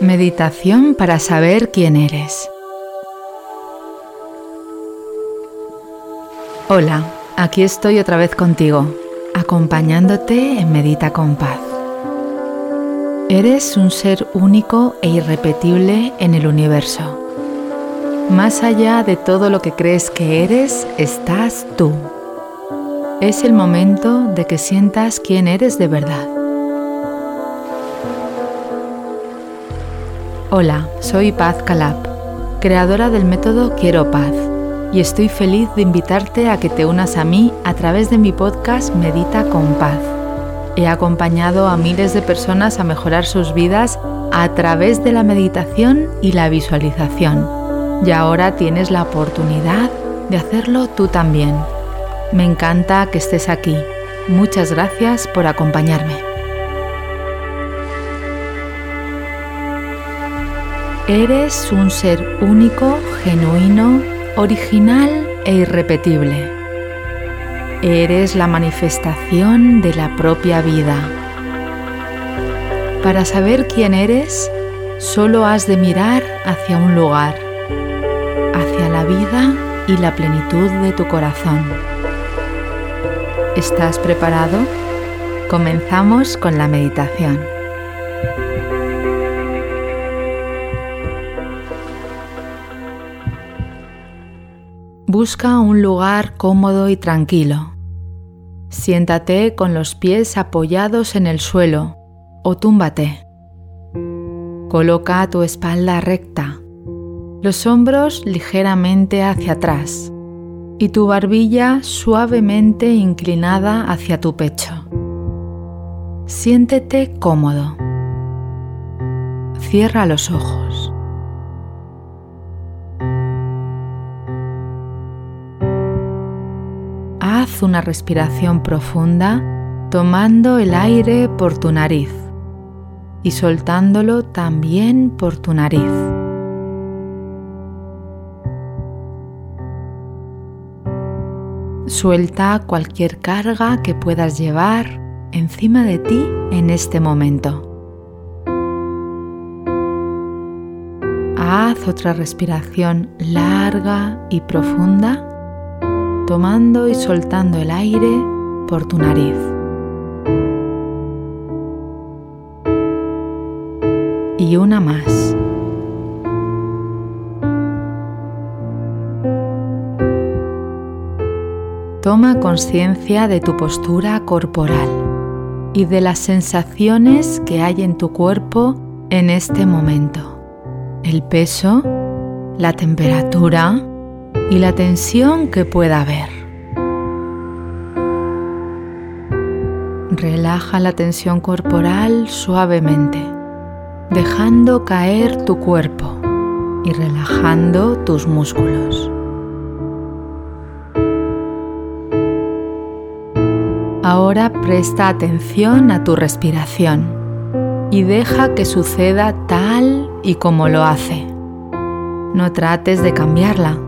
Meditación 0.00 0.94
para 0.94 1.18
saber 1.18 1.70
quién 1.70 1.96
eres. 1.96 2.50
Hola, 6.68 7.02
aquí 7.36 7.62
estoy 7.62 7.98
otra 7.98 8.18
vez 8.18 8.34
contigo, 8.34 8.94
acompañándote 9.34 10.60
en 10.60 10.70
Medita 10.70 11.14
con 11.14 11.36
Paz. 11.36 11.58
Eres 13.30 13.78
un 13.78 13.90
ser 13.90 14.26
único 14.34 14.96
e 15.00 15.08
irrepetible 15.08 16.12
en 16.18 16.34
el 16.34 16.46
universo. 16.46 17.18
Más 18.28 18.62
allá 18.62 19.02
de 19.02 19.16
todo 19.16 19.48
lo 19.48 19.62
que 19.62 19.72
crees 19.72 20.10
que 20.10 20.44
eres, 20.44 20.86
estás 20.98 21.66
tú. 21.78 21.92
Es 23.22 23.44
el 23.44 23.54
momento 23.54 24.24
de 24.34 24.44
que 24.44 24.58
sientas 24.58 25.20
quién 25.20 25.48
eres 25.48 25.78
de 25.78 25.88
verdad. 25.88 26.35
Hola, 30.48 30.88
soy 31.00 31.32
Paz 31.32 31.56
Calab, 31.64 31.96
creadora 32.60 33.10
del 33.10 33.24
método 33.24 33.74
Quiero 33.74 34.12
Paz, 34.12 34.32
y 34.92 35.00
estoy 35.00 35.28
feliz 35.28 35.68
de 35.74 35.82
invitarte 35.82 36.48
a 36.48 36.60
que 36.60 36.68
te 36.68 36.86
unas 36.86 37.16
a 37.16 37.24
mí 37.24 37.52
a 37.64 37.74
través 37.74 38.10
de 38.10 38.18
mi 38.18 38.30
podcast 38.30 38.94
Medita 38.94 39.42
con 39.50 39.74
Paz. 39.74 39.98
He 40.76 40.86
acompañado 40.86 41.66
a 41.66 41.76
miles 41.76 42.14
de 42.14 42.22
personas 42.22 42.78
a 42.78 42.84
mejorar 42.84 43.26
sus 43.26 43.54
vidas 43.54 43.98
a 44.32 44.48
través 44.54 45.02
de 45.02 45.10
la 45.10 45.24
meditación 45.24 46.08
y 46.22 46.30
la 46.30 46.48
visualización, 46.48 47.48
y 48.06 48.12
ahora 48.12 48.54
tienes 48.54 48.92
la 48.92 49.02
oportunidad 49.02 49.90
de 50.30 50.36
hacerlo 50.36 50.86
tú 50.86 51.08
también. 51.08 51.56
Me 52.30 52.44
encanta 52.44 53.08
que 53.10 53.18
estés 53.18 53.48
aquí. 53.48 53.76
Muchas 54.28 54.70
gracias 54.70 55.26
por 55.26 55.48
acompañarme. 55.48 56.25
Eres 61.08 61.70
un 61.70 61.92
ser 61.92 62.38
único, 62.40 62.98
genuino, 63.22 64.02
original 64.34 65.28
e 65.44 65.54
irrepetible. 65.54 66.50
Eres 67.80 68.34
la 68.34 68.48
manifestación 68.48 69.82
de 69.82 69.94
la 69.94 70.16
propia 70.16 70.62
vida. 70.62 70.96
Para 73.04 73.24
saber 73.24 73.68
quién 73.68 73.94
eres, 73.94 74.50
solo 74.98 75.46
has 75.46 75.68
de 75.68 75.76
mirar 75.76 76.24
hacia 76.44 76.76
un 76.76 76.96
lugar, 76.96 77.36
hacia 78.52 78.88
la 78.88 79.04
vida 79.04 79.54
y 79.86 79.96
la 79.98 80.12
plenitud 80.16 80.68
de 80.82 80.90
tu 80.90 81.06
corazón. 81.06 81.64
¿Estás 83.54 84.00
preparado? 84.00 84.58
Comenzamos 85.48 86.36
con 86.36 86.58
la 86.58 86.66
meditación. 86.66 87.55
Busca 95.18 95.60
un 95.60 95.80
lugar 95.80 96.36
cómodo 96.36 96.90
y 96.90 96.98
tranquilo. 96.98 97.72
Siéntate 98.68 99.54
con 99.54 99.72
los 99.72 99.94
pies 99.94 100.36
apoyados 100.36 101.16
en 101.16 101.26
el 101.26 101.40
suelo 101.40 101.96
o 102.44 102.58
túmbate. 102.58 103.26
Coloca 104.68 105.26
tu 105.30 105.40
espalda 105.40 106.02
recta, 106.02 106.60
los 107.40 107.66
hombros 107.66 108.26
ligeramente 108.26 109.22
hacia 109.22 109.52
atrás 109.52 110.12
y 110.78 110.90
tu 110.90 111.06
barbilla 111.06 111.78
suavemente 111.82 112.92
inclinada 112.92 113.90
hacia 113.90 114.20
tu 114.20 114.36
pecho. 114.36 114.84
Siéntete 116.26 117.14
cómodo. 117.18 117.74
Cierra 119.60 120.04
los 120.04 120.30
ojos. 120.30 120.65
Haz 127.46 127.62
una 127.62 127.80
respiración 127.80 128.60
profunda 128.64 129.40
tomando 129.92 130.58
el 130.58 130.74
aire 130.74 131.28
por 131.28 131.56
tu 131.56 131.70
nariz 131.70 132.12
y 133.22 133.30
soltándolo 133.30 134.24
también 134.24 135.10
por 135.10 135.36
tu 135.36 135.54
nariz. 135.54 135.80
Suelta 141.86 142.64
cualquier 142.66 143.20
carga 143.20 143.80
que 143.80 143.94
puedas 143.94 144.38
llevar 144.38 145.00
encima 145.30 145.84
de 145.84 145.98
ti 146.00 146.26
en 146.50 146.68
este 146.68 146.98
momento. 146.98 147.62
Haz 151.38 151.86
otra 151.86 152.12
respiración 152.12 153.08
larga 153.20 154.26
y 154.30 154.40
profunda 154.40 155.35
tomando 156.26 156.88
y 156.88 156.94
soltando 156.94 157.58
el 157.58 157.70
aire 157.70 158.22
por 158.66 158.84
tu 158.86 158.98
nariz. 158.98 159.36
Y 164.38 164.56
una 164.56 164.80
más. 164.80 165.36
Toma 172.02 172.38
conciencia 172.40 173.28
de 173.28 173.40
tu 173.40 173.56
postura 173.56 174.20
corporal 174.24 174.88
y 175.74 175.84
de 175.84 176.00
las 176.00 176.18
sensaciones 176.18 177.40
que 177.46 177.62
hay 177.62 177.82
en 177.82 177.96
tu 177.96 178.12
cuerpo 178.12 178.76
en 179.10 179.30
este 179.30 179.66
momento. 179.66 180.38
El 181.02 181.22
peso, 181.22 181.82
la 182.58 182.72
temperatura, 182.72 183.80
y 184.50 184.58
la 184.58 184.72
tensión 184.72 185.48
que 185.48 185.64
pueda 185.64 186.02
haber. 186.02 186.28
Relaja 190.10 190.80
la 190.80 190.92
tensión 190.92 191.40
corporal 191.40 192.28
suavemente, 192.28 193.22
dejando 194.10 194.84
caer 194.84 195.44
tu 195.44 195.58
cuerpo 195.58 196.16
y 196.84 196.92
relajando 196.92 197.98
tus 197.98 198.26
músculos. 198.26 199.10
Ahora 204.02 204.52
presta 204.52 205.08
atención 205.08 205.90
a 205.90 206.04
tu 206.04 206.14
respiración 206.14 207.08
y 207.90 208.04
deja 208.04 208.54
que 208.54 208.64
suceda 208.64 209.34
tal 209.48 210.08
y 210.22 210.36
como 210.36 210.68
lo 210.68 210.84
hace. 210.84 211.26
No 212.34 212.52
trates 212.52 213.02
de 213.02 213.12
cambiarla 213.12 213.78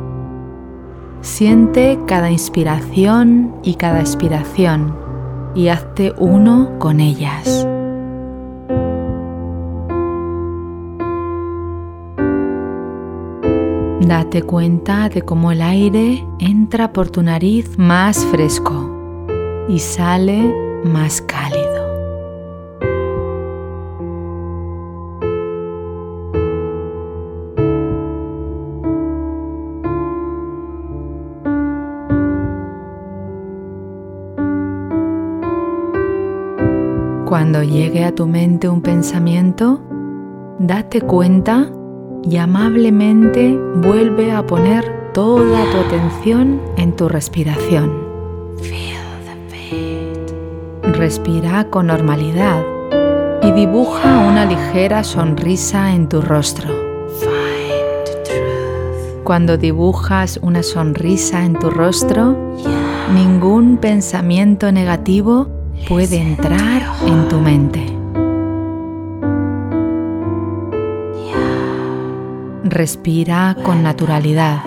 Siente 1.20 1.98
cada 2.06 2.30
inspiración 2.30 3.54
y 3.62 3.74
cada 3.74 4.00
expiración 4.00 4.94
y 5.54 5.68
hazte 5.68 6.14
uno 6.18 6.78
con 6.78 7.00
ellas. 7.00 7.66
Date 14.00 14.42
cuenta 14.42 15.08
de 15.08 15.22
cómo 15.22 15.52
el 15.52 15.60
aire 15.60 16.24
entra 16.38 16.92
por 16.92 17.10
tu 17.10 17.22
nariz 17.22 17.78
más 17.78 18.24
fresco 18.26 18.90
y 19.68 19.80
sale 19.80 20.54
más 20.84 21.20
cálido. 21.20 21.67
Cuando 37.38 37.62
llegue 37.62 38.04
a 38.04 38.12
tu 38.12 38.26
mente 38.26 38.68
un 38.68 38.82
pensamiento, 38.82 39.80
date 40.58 41.00
cuenta 41.00 41.70
y 42.24 42.36
amablemente 42.36 43.56
vuelve 43.76 44.32
a 44.32 44.44
poner 44.44 45.12
toda 45.14 45.62
tu 45.70 45.76
atención 45.76 46.60
en 46.76 46.96
tu 46.96 47.08
respiración. 47.08 47.92
Respira 50.82 51.70
con 51.70 51.86
normalidad 51.86 52.60
y 53.44 53.52
dibuja 53.52 54.18
una 54.18 54.44
ligera 54.44 55.04
sonrisa 55.04 55.94
en 55.94 56.08
tu 56.08 56.20
rostro. 56.20 56.74
Cuando 59.22 59.56
dibujas 59.56 60.40
una 60.42 60.64
sonrisa 60.64 61.44
en 61.44 61.56
tu 61.56 61.70
rostro, 61.70 62.36
ningún 63.14 63.76
pensamiento 63.76 64.72
negativo 64.72 65.57
puede 65.88 66.18
entrar 66.18 66.82
en 67.06 67.28
tu 67.28 67.40
mente. 67.40 67.82
Respira 72.64 73.56
con 73.64 73.82
naturalidad 73.82 74.62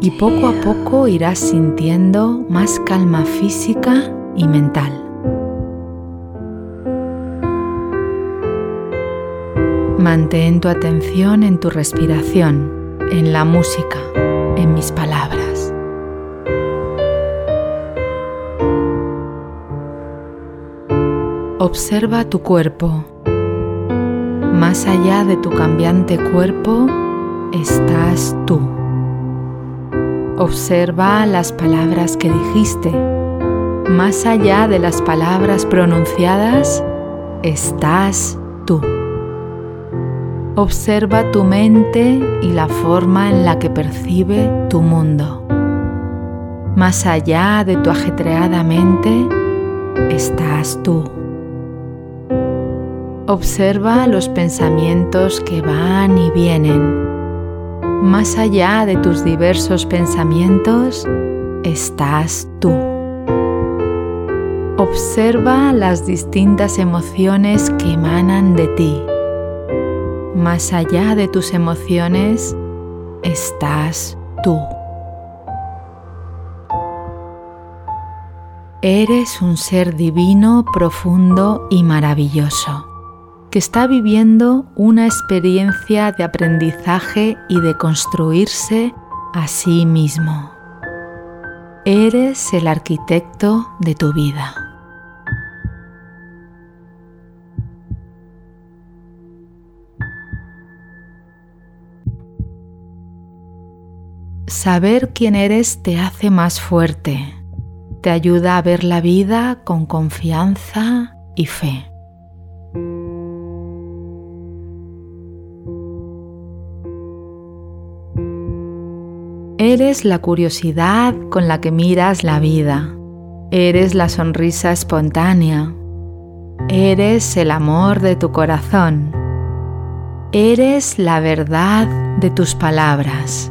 y 0.00 0.10
poco 0.12 0.46
a 0.46 0.52
poco 0.52 1.06
irás 1.06 1.38
sintiendo 1.38 2.46
más 2.48 2.80
calma 2.86 3.26
física 3.26 4.10
y 4.34 4.48
mental. 4.48 4.98
Mantén 9.98 10.60
tu 10.60 10.68
atención 10.68 11.42
en 11.42 11.60
tu 11.60 11.68
respiración, 11.68 12.98
en 13.12 13.34
la 13.34 13.44
música, 13.44 13.98
en 14.56 14.72
mis 14.72 14.90
palabras. 14.92 15.41
Observa 21.64 22.24
tu 22.24 22.42
cuerpo. 22.42 23.04
Más 24.52 24.84
allá 24.84 25.22
de 25.22 25.36
tu 25.36 25.48
cambiante 25.48 26.18
cuerpo 26.32 26.88
estás 27.52 28.36
tú. 28.46 28.58
Observa 30.38 31.24
las 31.24 31.52
palabras 31.52 32.16
que 32.16 32.32
dijiste. 32.32 32.90
Más 33.88 34.26
allá 34.26 34.66
de 34.66 34.80
las 34.80 35.00
palabras 35.02 35.64
pronunciadas 35.64 36.82
estás 37.44 38.36
tú. 38.66 38.80
Observa 40.56 41.30
tu 41.30 41.44
mente 41.44 42.20
y 42.42 42.48
la 42.48 42.66
forma 42.66 43.30
en 43.30 43.44
la 43.44 43.60
que 43.60 43.70
percibe 43.70 44.50
tu 44.68 44.82
mundo. 44.82 45.46
Más 46.74 47.06
allá 47.06 47.62
de 47.64 47.76
tu 47.76 47.90
ajetreada 47.90 48.64
mente 48.64 49.28
estás 50.10 50.76
tú. 50.82 51.21
Observa 53.32 54.06
los 54.06 54.28
pensamientos 54.28 55.40
que 55.40 55.62
van 55.62 56.18
y 56.18 56.30
vienen. 56.32 57.82
Más 58.02 58.36
allá 58.36 58.84
de 58.84 58.98
tus 58.98 59.24
diversos 59.24 59.86
pensamientos 59.86 61.08
estás 61.64 62.46
tú. 62.60 62.74
Observa 64.76 65.72
las 65.72 66.04
distintas 66.04 66.78
emociones 66.78 67.70
que 67.78 67.94
emanan 67.94 68.54
de 68.54 68.68
ti. 68.76 69.02
Más 70.36 70.74
allá 70.74 71.14
de 71.14 71.26
tus 71.26 71.54
emociones 71.54 72.54
estás 73.22 74.18
tú. 74.44 74.58
Eres 78.82 79.40
un 79.40 79.56
ser 79.56 79.96
divino, 79.96 80.66
profundo 80.70 81.66
y 81.70 81.82
maravilloso 81.82 82.91
que 83.52 83.58
está 83.58 83.86
viviendo 83.86 84.72
una 84.76 85.04
experiencia 85.04 86.10
de 86.10 86.24
aprendizaje 86.24 87.36
y 87.50 87.60
de 87.60 87.76
construirse 87.76 88.94
a 89.34 89.46
sí 89.46 89.84
mismo. 89.84 90.50
Eres 91.84 92.54
el 92.54 92.66
arquitecto 92.66 93.68
de 93.80 93.94
tu 93.94 94.14
vida. 94.14 94.54
Saber 104.46 105.12
quién 105.12 105.34
eres 105.34 105.82
te 105.82 106.00
hace 106.00 106.30
más 106.30 106.58
fuerte, 106.58 107.34
te 108.00 108.08
ayuda 108.08 108.56
a 108.56 108.62
ver 108.62 108.82
la 108.82 109.02
vida 109.02 109.60
con 109.64 109.84
confianza 109.84 111.18
y 111.36 111.44
fe. 111.44 111.91
Eres 119.72 120.04
la 120.04 120.18
curiosidad 120.18 121.14
con 121.30 121.48
la 121.48 121.62
que 121.62 121.72
miras 121.72 122.24
la 122.24 122.40
vida. 122.40 122.94
Eres 123.50 123.94
la 123.94 124.10
sonrisa 124.10 124.70
espontánea. 124.70 125.72
Eres 126.68 127.38
el 127.38 127.50
amor 127.50 128.00
de 128.00 128.14
tu 128.14 128.32
corazón. 128.32 129.12
Eres 130.32 130.98
la 130.98 131.20
verdad 131.20 131.88
de 132.18 132.28
tus 132.28 132.54
palabras. 132.54 133.50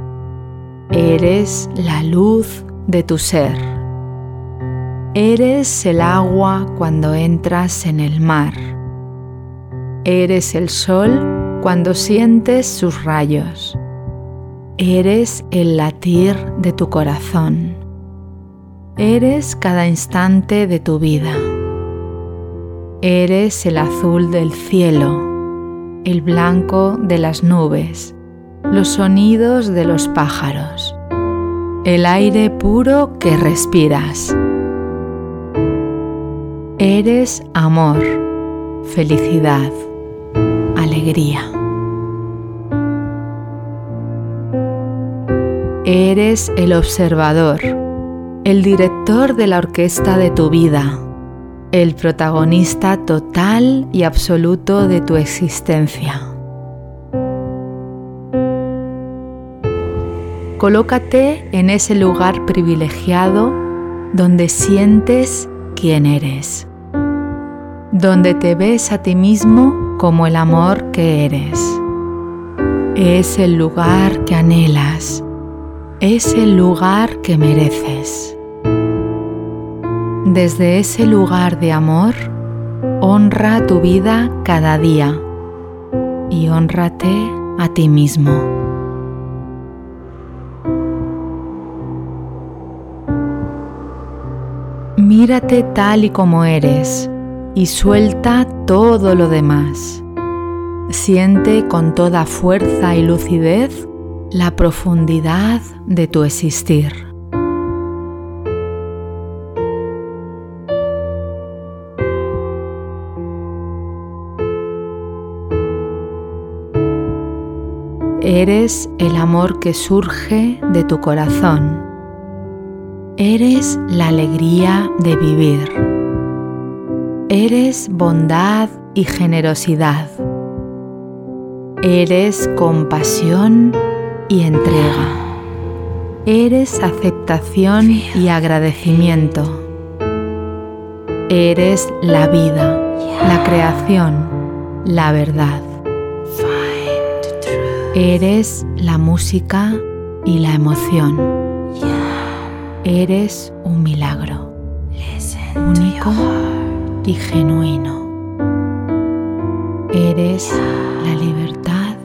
Eres 0.91 1.67
la 1.73 2.03
luz 2.03 2.65
de 2.85 3.01
tu 3.01 3.17
ser. 3.17 3.57
Eres 5.15 5.87
el 5.87 6.01
agua 6.01 6.67
cuando 6.77 7.15
entras 7.15 7.87
en 7.87 7.99
el 7.99 8.21
mar. 8.21 8.53
Eres 10.03 10.53
el 10.53 10.69
sol 10.69 11.59
cuando 11.63 11.95
sientes 11.95 12.67
sus 12.67 13.03
rayos. 13.05 13.75
Eres 14.83 15.45
el 15.51 15.77
latir 15.77 16.35
de 16.57 16.73
tu 16.73 16.89
corazón. 16.89 17.75
Eres 18.97 19.55
cada 19.55 19.87
instante 19.87 20.65
de 20.65 20.79
tu 20.79 20.97
vida. 20.97 21.35
Eres 23.03 23.63
el 23.67 23.77
azul 23.77 24.31
del 24.31 24.51
cielo, 24.51 25.21
el 26.03 26.23
blanco 26.23 26.97
de 26.99 27.19
las 27.19 27.43
nubes, 27.43 28.15
los 28.63 28.87
sonidos 28.87 29.67
de 29.67 29.85
los 29.85 30.07
pájaros, 30.07 30.95
el 31.85 32.07
aire 32.07 32.49
puro 32.49 33.19
que 33.19 33.37
respiras. 33.37 34.35
Eres 36.79 37.43
amor, 37.53 38.01
felicidad, 38.85 39.71
alegría. 40.75 41.60
Eres 45.93 46.49
el 46.55 46.71
observador, 46.71 47.59
el 48.45 48.63
director 48.63 49.35
de 49.35 49.45
la 49.45 49.57
orquesta 49.57 50.17
de 50.17 50.31
tu 50.31 50.49
vida, 50.49 50.97
el 51.73 51.95
protagonista 51.95 52.95
total 52.95 53.89
y 53.91 54.03
absoluto 54.03 54.87
de 54.87 55.01
tu 55.01 55.17
existencia. 55.17 56.21
Colócate 60.59 61.49
en 61.51 61.69
ese 61.69 61.93
lugar 61.95 62.45
privilegiado 62.45 63.53
donde 64.13 64.47
sientes 64.47 65.49
quién 65.75 66.05
eres, 66.05 66.69
donde 67.91 68.33
te 68.33 68.55
ves 68.55 68.93
a 68.93 68.99
ti 68.99 69.13
mismo 69.13 69.97
como 69.97 70.25
el 70.25 70.37
amor 70.37 70.91
que 70.91 71.25
eres. 71.25 71.81
Es 72.95 73.37
el 73.37 73.55
lugar 73.55 74.23
que 74.23 74.35
anhelas 74.35 75.21
es 76.01 76.33
el 76.33 76.57
lugar 76.57 77.21
que 77.21 77.37
mereces. 77.37 78.35
Desde 80.25 80.79
ese 80.79 81.05
lugar 81.05 81.59
de 81.59 81.71
amor, 81.71 82.15
honra 83.01 83.67
tu 83.67 83.79
vida 83.81 84.31
cada 84.43 84.79
día 84.79 85.15
y 86.31 86.49
honrate 86.49 87.31
a 87.59 87.67
ti 87.67 87.87
mismo. 87.87 88.31
Mírate 94.97 95.61
tal 95.75 96.05
y 96.05 96.09
como 96.09 96.45
eres 96.45 97.11
y 97.53 97.67
suelta 97.67 98.47
todo 98.65 99.13
lo 99.13 99.29
demás. 99.29 100.03
Siente 100.89 101.67
con 101.67 101.93
toda 101.93 102.25
fuerza 102.25 102.95
y 102.95 103.03
lucidez 103.03 103.87
la 104.31 104.55
profundidad 104.55 105.59
de 105.87 106.07
tu 106.07 106.23
existir. 106.23 106.93
Eres 118.21 118.89
el 118.99 119.17
amor 119.17 119.59
que 119.59 119.73
surge 119.73 120.61
de 120.71 120.83
tu 120.85 121.01
corazón. 121.01 121.83
Eres 123.17 123.77
la 123.89 124.07
alegría 124.07 124.89
de 124.99 125.15
vivir. 125.17 125.69
Eres 127.27 127.89
bondad 127.91 128.69
y 128.93 129.03
generosidad. 129.03 130.09
Eres 131.83 132.49
compasión 132.55 133.73
y 134.31 134.43
entrega. 134.43 135.09
Eres 136.25 136.81
aceptación 136.81 137.91
y 137.91 138.29
agradecimiento. 138.29 139.43
Eres 141.29 141.91
la 142.01 142.27
vida, 142.27 142.81
la 143.27 143.43
creación, 143.43 144.29
la 144.85 145.11
verdad. 145.11 145.61
Eres 147.93 148.65
la 148.77 148.97
música 148.97 149.73
y 150.23 150.39
la 150.39 150.53
emoción. 150.53 151.19
Eres 152.85 153.51
un 153.65 153.83
milagro, 153.83 154.53
único 155.57 156.13
y 157.05 157.15
genuino. 157.15 157.99
Eres 159.93 160.57
la 161.03 161.15
libertad 161.15 161.97